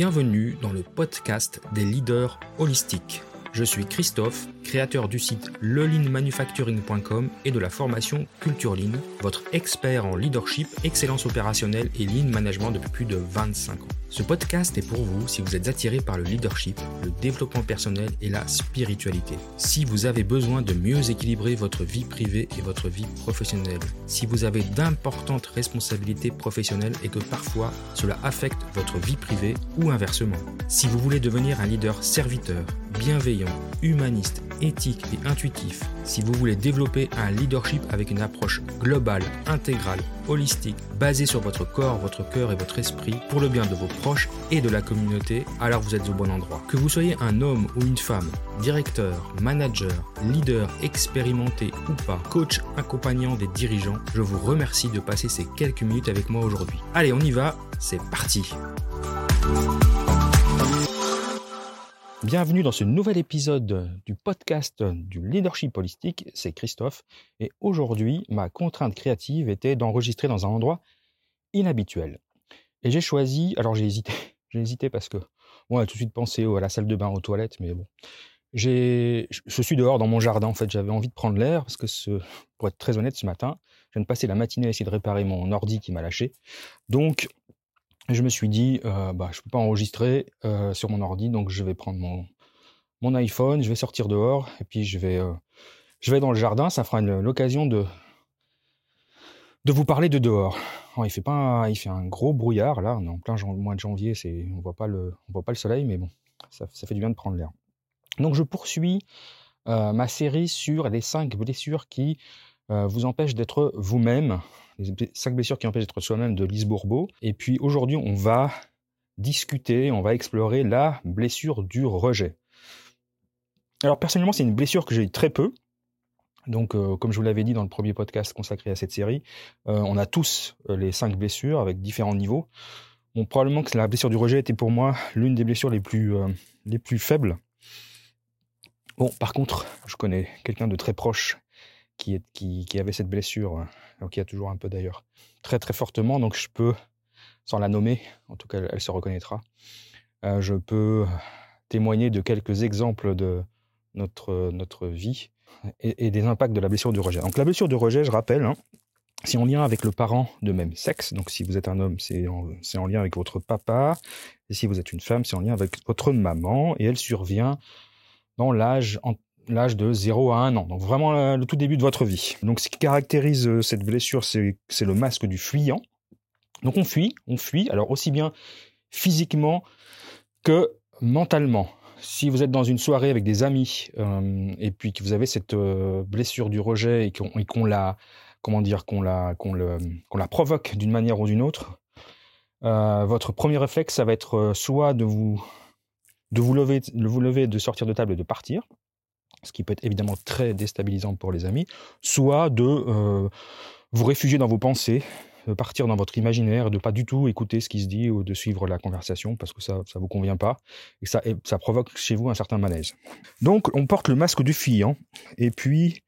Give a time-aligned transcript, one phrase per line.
[0.00, 3.20] Bienvenue dans le podcast des leaders holistiques.
[3.52, 10.06] Je suis Christophe, créateur du site lelinmanufacturing.com et de la formation Culture Lean, votre expert
[10.06, 13.99] en leadership, excellence opérationnelle et lean management depuis plus de 25 ans.
[14.10, 18.10] Ce podcast est pour vous si vous êtes attiré par le leadership, le développement personnel
[18.20, 19.36] et la spiritualité.
[19.56, 23.78] Si vous avez besoin de mieux équilibrer votre vie privée et votre vie professionnelle.
[24.08, 29.92] Si vous avez d'importantes responsabilités professionnelles et que parfois cela affecte votre vie privée ou
[29.92, 30.36] inversement.
[30.66, 32.64] Si vous voulez devenir un leader serviteur,
[32.98, 33.46] bienveillant,
[33.80, 40.00] humaniste, éthique et intuitif, si vous voulez développer un leadership avec une approche globale, intégrale,
[40.28, 43.86] holistique, basée sur votre corps, votre cœur et votre esprit, pour le bien de vos
[43.86, 46.62] proches et de la communauté, alors vous êtes au bon endroit.
[46.68, 49.92] Que vous soyez un homme ou une femme, directeur, manager,
[50.24, 55.82] leader, expérimenté ou pas, coach accompagnant des dirigeants, je vous remercie de passer ces quelques
[55.82, 56.78] minutes avec moi aujourd'hui.
[56.94, 58.52] Allez, on y va, c'est parti.
[62.22, 67.02] Bienvenue dans ce nouvel épisode du podcast du leadership holistique, c'est Christophe,
[67.38, 70.82] et aujourd'hui ma contrainte créative était d'enregistrer dans un endroit
[71.54, 72.18] inhabituel.
[72.82, 74.12] Et j'ai choisi, alors j'ai hésité,
[74.50, 75.16] j'ai hésité parce que
[75.70, 77.86] on a tout de suite pensé à la salle de bain, aux toilettes, mais bon.
[78.52, 81.78] J'ai, je suis dehors dans mon jardin, en fait, j'avais envie de prendre l'air, parce
[81.78, 82.20] que
[82.58, 83.58] pour être très honnête, ce matin,
[83.90, 86.32] je viens de passer la matinée à essayer de réparer mon ordi qui m'a lâché.
[86.88, 87.28] Donc,
[88.14, 91.30] je me suis dit, euh, bah, je ne peux pas enregistrer euh, sur mon ordi,
[91.30, 92.26] donc je vais prendre mon,
[93.00, 95.32] mon iPhone, je vais sortir dehors, et puis je vais, euh,
[96.00, 96.70] je vais dans le jardin.
[96.70, 97.84] Ça fera l'occasion de,
[99.64, 100.56] de vous parler de dehors.
[101.04, 104.48] il fait pas, il fait un gros brouillard là, en plein mois de janvier, c'est,
[104.54, 104.74] on voit
[105.28, 106.10] voit pas le soleil, mais bon,
[106.50, 107.50] ça, fait du bien de prendre l'air.
[108.18, 109.00] Donc je poursuis
[109.66, 112.18] ma série sur les cinq blessures qui
[112.68, 114.40] vous empêchent d'être vous-même
[115.14, 117.08] cinq blessures qui empêchent d'être soi-même de Lise Bourbeau.
[117.22, 118.50] Et puis aujourd'hui, on va
[119.18, 122.36] discuter, on va explorer la blessure du rejet.
[123.82, 125.52] Alors personnellement, c'est une blessure que j'ai eu très peu.
[126.46, 129.22] Donc, euh, comme je vous l'avais dit dans le premier podcast consacré à cette série,
[129.68, 132.48] euh, on a tous euh, les cinq blessures avec différents niveaux.
[133.14, 136.14] Bon, probablement que la blessure du rejet était pour moi l'une des blessures les plus,
[136.64, 137.38] les plus faibles.
[138.96, 141.38] Bon, par contre, je connais quelqu'un de très proche
[141.96, 142.22] qui,
[142.78, 143.66] avait cette blessure
[144.00, 145.04] donc il y a toujours un peu d'ailleurs,
[145.42, 146.18] très très fortement.
[146.18, 146.74] Donc je peux,
[147.44, 149.40] sans la nommer, en tout cas elle se reconnaîtra,
[150.24, 151.06] euh, je peux
[151.68, 153.42] témoigner de quelques exemples de
[153.94, 155.30] notre, notre vie
[155.80, 157.20] et, des impacts de la blessure du rejet.
[157.20, 158.54] Donc la blessure du rejet, je rappelle, hein,
[159.24, 161.12] c'est en lien avec le parent de même sexe.
[161.12, 163.96] Donc si vous êtes un homme, c'est en, en, lien avec votre papa.
[164.48, 166.74] Et si vous êtes une femme, c'est en lien avec votre maman.
[166.78, 167.58] Et elle survient
[168.38, 168.98] dans l'âge
[169.50, 172.36] l'âge de 0 à 1 an, donc vraiment le tout début de votre vie.
[172.42, 175.80] Donc ce qui caractérise euh, cette blessure, c'est le masque du fuyant.
[176.62, 178.32] Donc on fuit, on fuit, alors aussi bien
[178.90, 179.62] physiquement
[180.44, 181.68] que mentalement.
[181.98, 185.26] Si vous êtes dans une soirée avec des amis euh, et puis que vous avez
[185.26, 187.96] cette euh, blessure du rejet et qu'on la,
[188.40, 191.78] comment dire, qu'on la, qu'on la provoque d'une manière ou d'une autre,
[192.62, 195.42] votre premier réflexe, ça va être soit de vous,
[196.30, 198.62] de vous lever, de vous lever, de sortir de table et de partir,
[199.42, 201.66] ce qui peut être évidemment très déstabilisant pour les amis,
[202.00, 203.28] soit de euh,
[203.92, 205.02] vous réfugier dans vos pensées,
[205.46, 208.22] de partir dans votre imaginaire, de pas du tout écouter ce qui se dit ou
[208.22, 210.56] de suivre la conversation parce que ça ne vous convient pas
[211.02, 212.94] et ça, ça provoque chez vous un certain malaise.
[213.40, 214.96] Donc on porte le masque du fuyant
[215.38, 216.02] et puis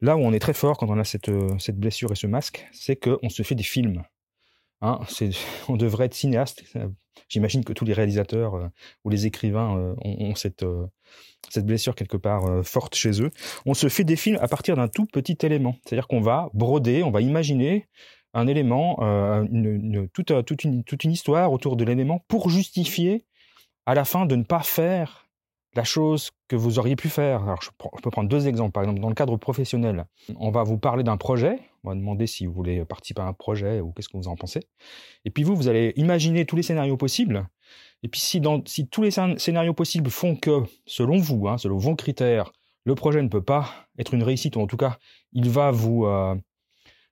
[0.00, 2.26] là où on est très fort quand on a cette, euh, cette blessure et ce
[2.26, 4.02] masque, c'est qu'on se fait des films.
[4.82, 5.00] Hein,
[5.68, 6.64] on devrait être cinéaste.
[7.28, 8.68] J'imagine que tous les réalisateurs euh,
[9.04, 10.64] ou les écrivains ont, cette,
[11.50, 13.30] cette blessure quelque part euh, forte chez eux,
[13.64, 15.76] on se fait des films à partir d'un tout petit élément.
[15.84, 17.88] C'est-à-dire qu'on va broder, on va imaginer
[18.34, 19.44] un élément, euh,
[20.30, 23.24] euh, toute une histoire autour de l'élément pour justifier
[23.86, 25.26] à la fin de ne pas faire
[25.74, 27.42] la chose que vous auriez pu faire.
[27.42, 27.70] Alors, je,
[28.02, 28.72] peux prendre deux exemples.
[28.72, 30.06] Par exemple, dans le cadre professionnel,
[30.38, 31.58] on va vous parler d'un projet.
[31.86, 34.34] On va demander si vous voulez participer à un projet ou qu'est-ce que vous en
[34.34, 34.60] pensez.
[35.24, 37.48] Et puis vous, vous allez imaginer tous les scénarios possibles.
[38.02, 38.60] Et puis si, dans,
[38.90, 42.52] tous les scénarios possibles font que, selon vous, hein, selon vos critères,
[42.84, 44.98] le projet ne peut pas être une réussite, ou en tout cas,
[45.32, 46.34] il va vous, euh,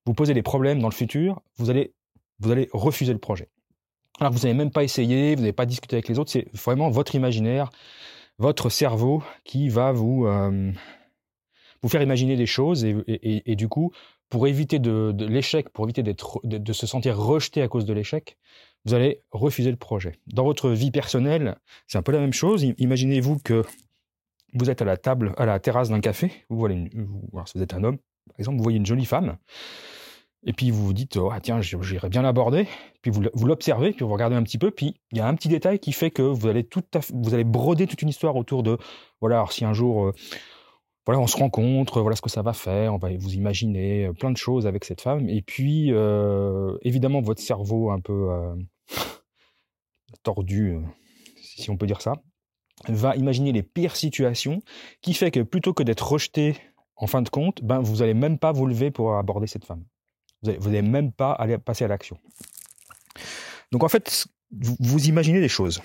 [0.06, 1.94] vous poser des problèmes dans le futur, vous allez,
[2.40, 3.48] vous allez refuser le projet.
[4.20, 6.90] Alors vous n'avez même pas essayé, vous n'avez pas discuté avec les autres, c'est vraiment
[6.90, 7.70] votre imaginaire,
[8.38, 10.72] votre cerveau qui va vous, euh,
[11.84, 13.92] vous faire imaginer des choses et, du coup,
[14.30, 18.38] pour éviter de, l'échec, pour éviter d'être, de, se sentir rejeté à cause de l'échec,
[18.86, 20.18] vous allez refuser le projet.
[20.26, 22.64] Dans votre vie personnelle, c'est un peu la même chose.
[22.78, 23.64] Imaginez-vous que
[24.54, 26.32] vous êtes à la table, à la terrasse d'un café.
[26.48, 27.98] Vous voyez, si vous êtes un homme,
[28.28, 29.36] par exemple, vous voyez une jolie femme
[30.46, 32.66] Et puis vous vous dites, oh, ah, tiens, j'irais bien l'aborder.
[33.02, 34.70] Puis vous, vous l'observez, puis vous regardez un petit peu.
[34.70, 36.82] Puis il y a un petit détail qui fait que vous allez, tout
[37.12, 38.78] vous allez broder toute une histoire autour de,
[39.20, 40.12] voilà, alors si un jour, euh,
[41.06, 44.30] voilà, on se rencontre, voilà ce que ça va faire, on va vous imaginer plein
[44.30, 45.28] de choses avec cette femme.
[45.28, 48.54] Et puis, euh, évidemment, votre cerveau un peu euh,
[50.22, 50.78] tordu,
[51.36, 52.14] si on peut dire ça,
[52.88, 54.62] va imaginer les pires situations,
[55.02, 56.56] qui fait que plutôt que d'être rejeté
[56.96, 59.84] en fin de compte, ben, vous n'allez même pas vous lever pour aborder cette femme.
[60.42, 62.18] Vous n'allez même pas aller passer à l'action.
[63.72, 65.82] Donc en fait, vous, imaginez des choses.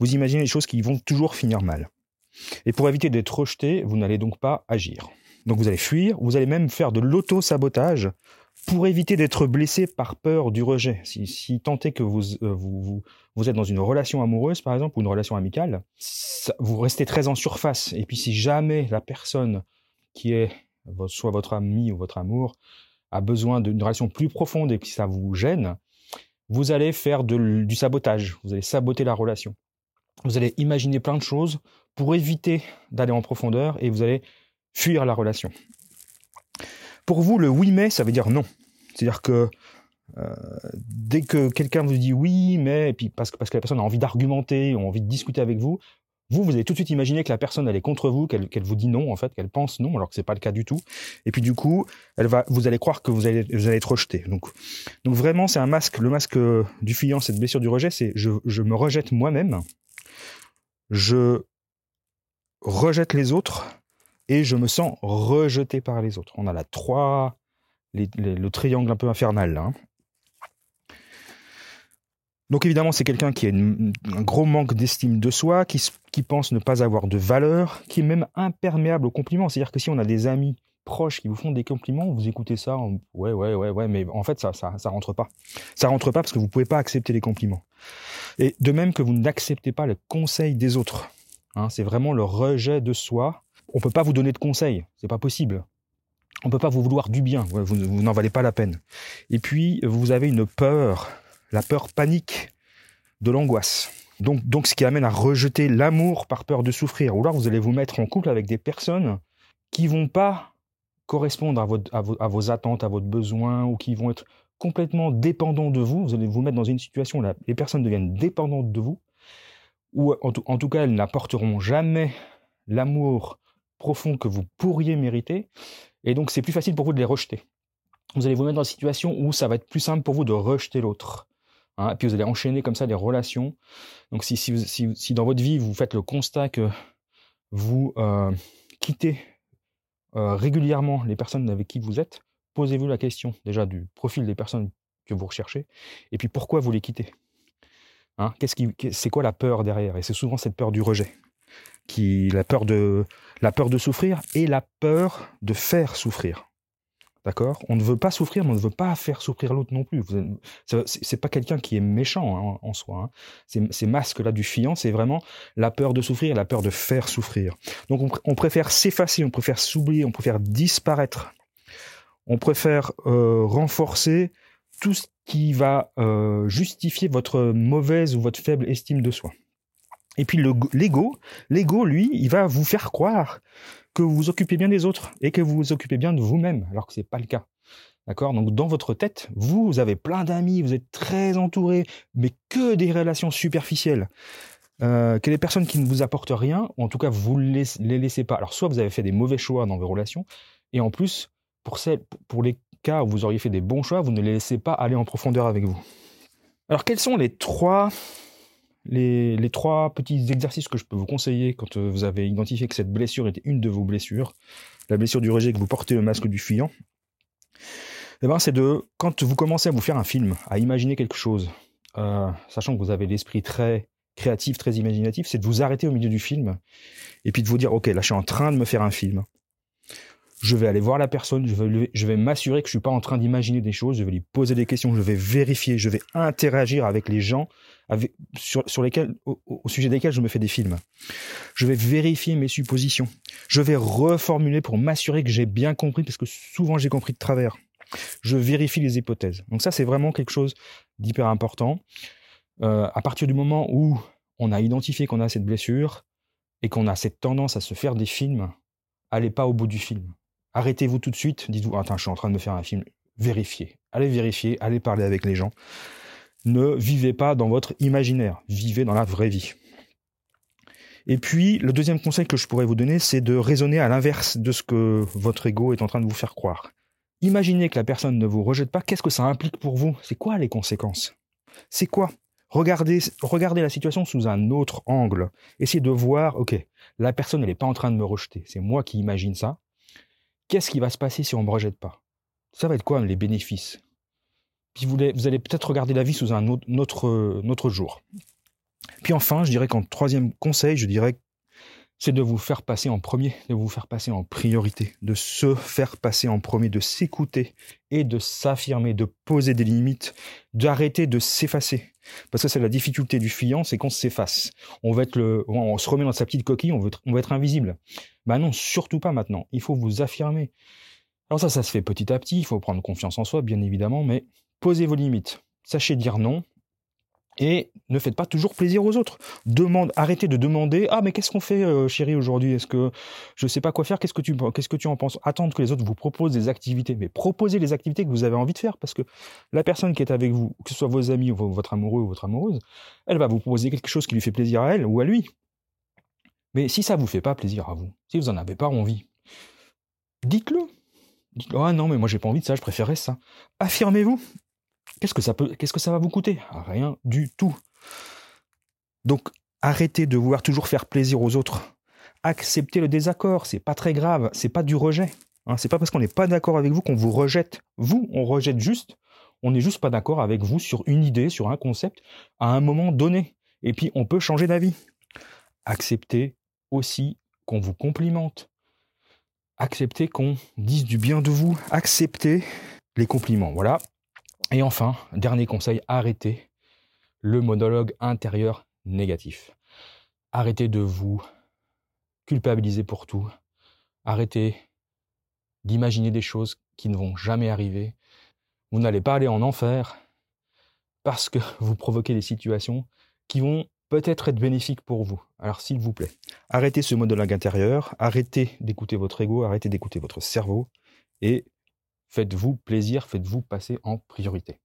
[0.00, 1.88] Vous imaginez des choses qui vont toujours finir mal.
[2.66, 5.08] Et pour éviter d'être rejeté, vous n'allez donc pas agir.
[5.46, 8.10] Donc vous allez fuir, vous allez même faire de l'auto-sabotage
[8.66, 11.00] pour éviter d'être blessé par peur du rejet.
[11.04, 13.02] Si, si tant est que vous, euh, vous,
[13.48, 15.82] êtes dans une relation amoureuse, par exemple, ou une relation amicale,
[16.60, 17.92] vous restez très en surface.
[17.94, 19.62] Et puis si jamais la personne
[20.14, 20.50] qui est
[21.06, 22.54] soit votre ami ou votre amour
[23.10, 25.76] a besoin d'une relation plus profonde et que ça vous gêne,
[26.48, 29.54] vous allez faire du sabotage, vous allez saboter la relation.
[30.24, 31.58] Vous allez imaginer plein de choses
[31.94, 34.22] pour éviter d'aller en profondeur et vous allez
[34.72, 35.50] fuir la relation.
[37.06, 38.44] Pour vous, le oui mais, ça veut dire non.
[38.94, 39.48] C'est-à-dire que
[40.18, 40.34] euh,
[40.74, 43.80] dès que quelqu'un vous dit oui mais, et puis parce que, parce que la personne
[43.80, 45.78] a envie d'argumenter, ou envie de discuter avec vous,
[46.30, 48.62] vous, vous allez tout de suite imaginer que la personne, elle est contre vous, qu'elle
[48.62, 50.64] vous dit non, en fait, qu'elle pense non, alors que c'est pas le cas du
[50.64, 50.78] tout.
[51.26, 51.84] Et puis du coup,
[52.16, 54.24] elle va, vous allez croire que vous allez, vous allez être rejeté.
[54.26, 54.46] Donc,
[55.04, 55.98] donc vraiment, c'est un masque.
[55.98, 56.38] Le masque
[56.80, 59.60] du fuyant, cette blessure du rejet, c'est je me rejette moi-même,
[60.92, 61.42] je
[62.60, 63.66] rejette les autres
[64.28, 66.32] et je me sens rejeté par les autres.
[66.36, 67.36] On a la trois,
[67.94, 69.62] le triangle un peu infernal là.
[69.62, 69.72] Hein.
[72.50, 76.52] Donc évidemment, c'est quelqu'un qui a un gros manque d'estime de soi, qui, qui pense
[76.52, 79.48] ne pas avoir de valeur, qui est même imperméable aux compliments.
[79.48, 82.56] C'est-à-dire que si on a des amis proches qui vous font des compliments, vous écoutez
[82.56, 82.76] ça,
[83.14, 85.28] ouais, ouais, ouais, ouais, mais en fait, ça, ça, ça rentre pas.
[85.74, 87.64] Ça rentre pas parce que vous pouvez pas accepter les compliments.
[88.38, 91.10] Et de même que vous n'acceptez pas le conseil des autres.
[91.54, 93.42] Hein, c'est vraiment le rejet de soi.
[93.74, 95.64] On peut pas vous donner de conseils, c'est pas possible.
[96.44, 98.80] On peut pas vous vouloir du bien, vous, vous n'en valez pas la peine.
[99.30, 101.08] Et puis, vous avez une peur
[101.52, 102.48] la peur panique
[103.20, 103.92] de l'angoisse.
[104.20, 107.16] Donc, donc, ce qui amène à rejeter l'amour par peur de souffrir.
[107.16, 109.18] Ou alors, vous allez vous mettre en couple avec des personnes
[109.70, 110.51] qui vont pas
[111.06, 114.24] correspondre à, votre, à, vos, attentes, à votre besoin, ou qui vont être
[114.58, 116.04] complètement dépendants de vous.
[116.04, 119.00] Vous allez vous mettre dans une situation où les personnes deviennent dépendantes de vous,
[119.92, 122.12] ou en en tout cas, elles n'apporteront jamais
[122.66, 123.38] l'amour
[123.78, 125.48] profond que vous pourriez mériter.
[126.04, 127.42] Et donc, c'est plus facile pour vous de les rejeter.
[128.14, 130.24] Vous allez vous mettre dans une situation où ça va être plus simple pour vous
[130.24, 131.26] de rejeter l'autre.
[131.78, 133.56] Hein, et puis vous allez enchaîner comme ça des relations.
[134.10, 136.68] Donc si, si, si, si, dans votre vie, vous faites le constat que
[137.50, 138.30] vous euh,
[138.80, 139.18] quittez
[140.16, 142.20] euh, régulièrement les personnes avec qui vous êtes,
[142.54, 144.70] posez-vous la question déjà du profil des personnes
[145.06, 145.66] que vous recherchez,
[146.12, 147.12] et puis pourquoi vous les quittez.
[148.18, 149.96] Hein, qui, c'est quoi la peur derrière?
[149.96, 151.12] Et c'est souvent cette peur du rejet,
[151.86, 153.04] qui, la peur de,
[153.40, 156.51] la peur de souffrir et la peur de faire souffrir.
[157.24, 157.62] D'accord?
[157.68, 160.02] On ne veut pas souffrir, mais on ne veut pas faire souffrir l'autre non plus.
[160.86, 163.10] C'est pas quelqu'un qui est méchant hein, en soi.
[163.56, 163.66] Hein.
[163.70, 165.22] Ces, masques-là du fiant, c'est vraiment
[165.56, 167.54] la peur de souffrir, la peur de faire souffrir.
[167.88, 171.32] Donc on, préfère s'effacer, on préfère s'oublier, on préfère disparaître.
[172.26, 174.32] On préfère euh, renforcer
[174.80, 179.30] tout ce qui va euh, justifier votre mauvaise ou votre faible estime de soi.
[180.18, 180.38] Et puis
[180.72, 183.40] l'ego, l'ego, lui, il va vous faire croire
[183.94, 186.66] que vous vous occupez bien des autres et que vous vous occupez bien de vous-même,
[186.70, 187.44] alors que c'est pas le cas.
[188.06, 188.32] D'accord?
[188.32, 191.84] Donc dans votre tête, vous avez plein d'amis, vous êtes très entouré,
[192.14, 194.08] mais que des relations superficielles.
[194.82, 197.52] Euh, que les personnes qui ne vous apportent rien, ou en tout cas vous ne
[197.52, 198.34] les laissez pas.
[198.34, 200.24] Alors soit vous avez fait des mauvais choix dans vos relations,
[200.72, 201.30] et en plus,
[201.62, 201.78] pour,
[202.26, 204.72] pour les cas où vous auriez fait des bons choix, vous ne les laissez pas
[204.72, 205.78] aller en profondeur avec vous.
[206.68, 207.90] Alors quels sont les trois
[208.84, 212.74] les, trois petits exercices que je peux vous conseiller quand euh, vous avez identifié que
[212.74, 214.32] cette blessure était une de vos blessures,
[214.90, 216.70] la blessure du rejet que vous portez le masque du fuyant,
[218.22, 221.16] eh ben, c'est de, quand vous commencez à vous faire un film, à imaginer quelque
[221.16, 221.50] chose,
[221.98, 225.92] euh, sachant que vous avez l'esprit très créatif, très imaginatif, c'est de vous arrêter au
[225.92, 226.58] milieu du film
[227.24, 228.90] et puis de vous dire, ok, là je suis en train de me faire un
[228.90, 229.24] film.
[230.42, 232.90] Je vais aller voir la personne, je vais, je vais m'assurer que je suis pas
[232.90, 235.88] en train d'imaginer des choses, je vais lui poser des questions, je vais vérifier, je
[235.88, 237.48] vais interagir avec les gens
[238.36, 240.78] sur, lesquels, au, sujet desquels je me fais des films.
[241.54, 243.08] Je vais vérifier mes suppositions.
[243.48, 247.18] Je vais reformuler pour m'assurer que j'ai bien compris, parce que souvent j'ai compris de
[247.18, 247.56] travers.
[248.22, 249.44] Je vérifie les hypothèses.
[249.48, 250.54] Donc ça, c'est vraiment quelque chose
[250.98, 251.78] d'hyper important.
[252.62, 254.00] Euh, à partir du moment où
[254.38, 256.04] on a identifié qu'on a cette blessure
[256.62, 258.50] et qu'on a cette tendance à se faire des films,
[259.10, 260.14] allez pas au bout du film.
[260.54, 261.50] Arrêtez-vous tout de suite.
[261.50, 262.84] Dites-vous, attends, je suis en train de me faire un film.
[263.18, 263.76] vérifier.
[263.92, 265.50] Allez vérifier, allez parler avec les gens.
[266.44, 269.52] Ne vivez pas dans votre imaginaire, vivez dans la vraie vie.
[271.06, 274.36] Et puis, le deuxième conseil que je pourrais vous donner, c'est de raisonner à l'inverse
[274.36, 276.72] de ce que votre ego est en train de vous faire croire.
[277.20, 279.96] Imaginez que la personne ne vous rejette pas, qu'est-ce que ça implique pour vous?
[280.02, 281.14] C'est quoi les conséquences?
[281.70, 282.10] C'est quoi?
[282.48, 285.30] Regardez, regardez la situation sous un autre angle.
[285.58, 286.54] Essayez de voir, ok,
[286.98, 289.58] la personne n'est pas en train de me rejeter, c'est moi qui imagine ça.
[290.52, 292.02] Qu'est-ce qui va se passer si on ne me rejette pas?
[292.52, 293.82] Ça va être quoi les bénéfices?
[294.74, 296.68] Puis vous, allez peut-être regarder la vie sous un autre,
[297.42, 298.02] notre jour.
[299.02, 301.18] Puis enfin, je dirais qu'en troisième conseil, je dirais
[302.04, 305.54] c'est de vous faire passer en premier, de vous faire passer en priorité, de se
[305.54, 307.54] faire passer en premier, de s'écouter
[307.92, 310.12] et de s'affirmer, de poser des limites,
[310.52, 311.92] d'arrêter de s'effacer.
[312.32, 314.50] Parce que c'est la difficulté du fiant, c'est qu'on s'efface.
[314.82, 317.16] On va être le, on se remet dans sa petite coquille, on veut être, on
[317.16, 317.78] être invisible.
[318.26, 319.46] Ben non, surtout pas maintenant.
[319.52, 320.50] Il faut vous affirmer.
[321.30, 322.40] Alors ça, ça se fait petit à petit.
[322.40, 324.26] Il faut prendre confiance en soi, bien évidemment, mais
[324.58, 325.40] posez vos limites.
[325.62, 326.42] Sachez dire non,
[327.38, 329.18] et ne faites pas toujours plaisir aux autres.
[329.96, 332.52] Arrêtez de demander ah mais qu'est-ce qu'on fait euh, chérie aujourd'hui?
[332.52, 332.90] Est-ce que
[333.36, 333.98] je sais pas quoi faire?
[333.98, 335.18] Qu'est-ce que tu en penses?
[335.22, 338.36] Attendre que les autres vous proposent des activités, mais proposez les activités que vous avez
[338.36, 339.02] envie de faire parce que
[339.52, 342.08] la personne qui est avec vous, que ce soit vos amis ou votre amoureux ou
[342.08, 342.58] votre amoureuse,
[343.06, 345.28] elle va vous proposer quelque chose qui lui fait plaisir à elle ou à lui.
[346.54, 349.06] Mais si ça vous fait pas plaisir à vous, si vous en avez pas envie,
[350.24, 350.60] dites-le.
[351.34, 353.16] Dites ah non mais moi j'ai pas envie de ça, je préférerais ça.
[353.58, 354.20] Affirmez-vous.
[355.00, 356.40] Qu'est-ce que ça peut, qu'est-ce que ça va vous coûter?
[356.50, 357.56] Rien du tout.
[359.04, 359.28] Donc
[359.60, 361.74] arrêtez de vouloir toujours faire plaisir aux autres.
[362.22, 365.10] Acceptez le désaccord, c'est pas très grave, c'est pas du rejet.
[365.46, 367.60] Hein, c'est pas parce qu'on n'est pas d'accord avec vous qu'on vous rejette.
[367.76, 368.96] Vous, on rejette juste,
[369.42, 372.00] on n'est juste pas d'accord avec vous sur une idée, sur un concept,
[372.38, 373.34] à un moment donné.
[373.64, 374.74] Et puis on peut changer d'avis.
[375.64, 376.36] Acceptez
[376.70, 378.50] aussi qu'on vous complimente.
[379.58, 381.58] Acceptez qu'on dise du bien de vous.
[381.70, 382.44] Acceptez
[382.96, 383.52] les compliments.
[383.52, 383.78] Voilà,
[384.52, 386.50] et enfin, dernier conseil, arrêtez
[387.22, 389.50] le monologue intérieur négatif.
[390.30, 391.22] Arrêtez de vous
[392.26, 393.28] culpabiliser pour tout.
[394.04, 394.56] Arrêtez
[395.64, 397.94] d'imaginer des choses qui ne vont jamais arriver.
[398.72, 399.96] Vous n'allez pas aller en enfer
[401.02, 402.84] parce que vous provoquez des situations
[403.28, 405.22] qui vont peut-être être bénéfiques pour vous.
[405.38, 406.10] Alors s'il vous plaît,
[406.48, 410.68] arrêtez ce monologue intérieur, arrêtez d'écouter votre ego, arrêtez d'écouter votre cerveau
[411.20, 411.44] et
[412.12, 414.58] faites-vous plaisir, faites-vous passer en priorité.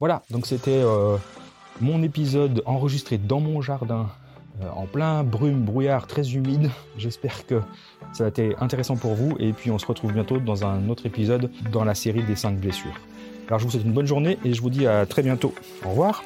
[0.00, 1.16] Voilà, donc c'était euh,
[1.80, 4.08] mon épisode enregistré dans mon jardin,
[4.60, 6.70] euh, en plein brume, brouillard, très humide.
[6.98, 7.60] J'espère que
[8.12, 11.06] ça a été intéressant pour vous, et puis on se retrouve bientôt dans un autre
[11.06, 12.98] épisode dans la série des 5 blessures.
[13.46, 15.54] Alors je vous souhaite une bonne journée et je vous dis à très bientôt.
[15.84, 16.22] Au revoir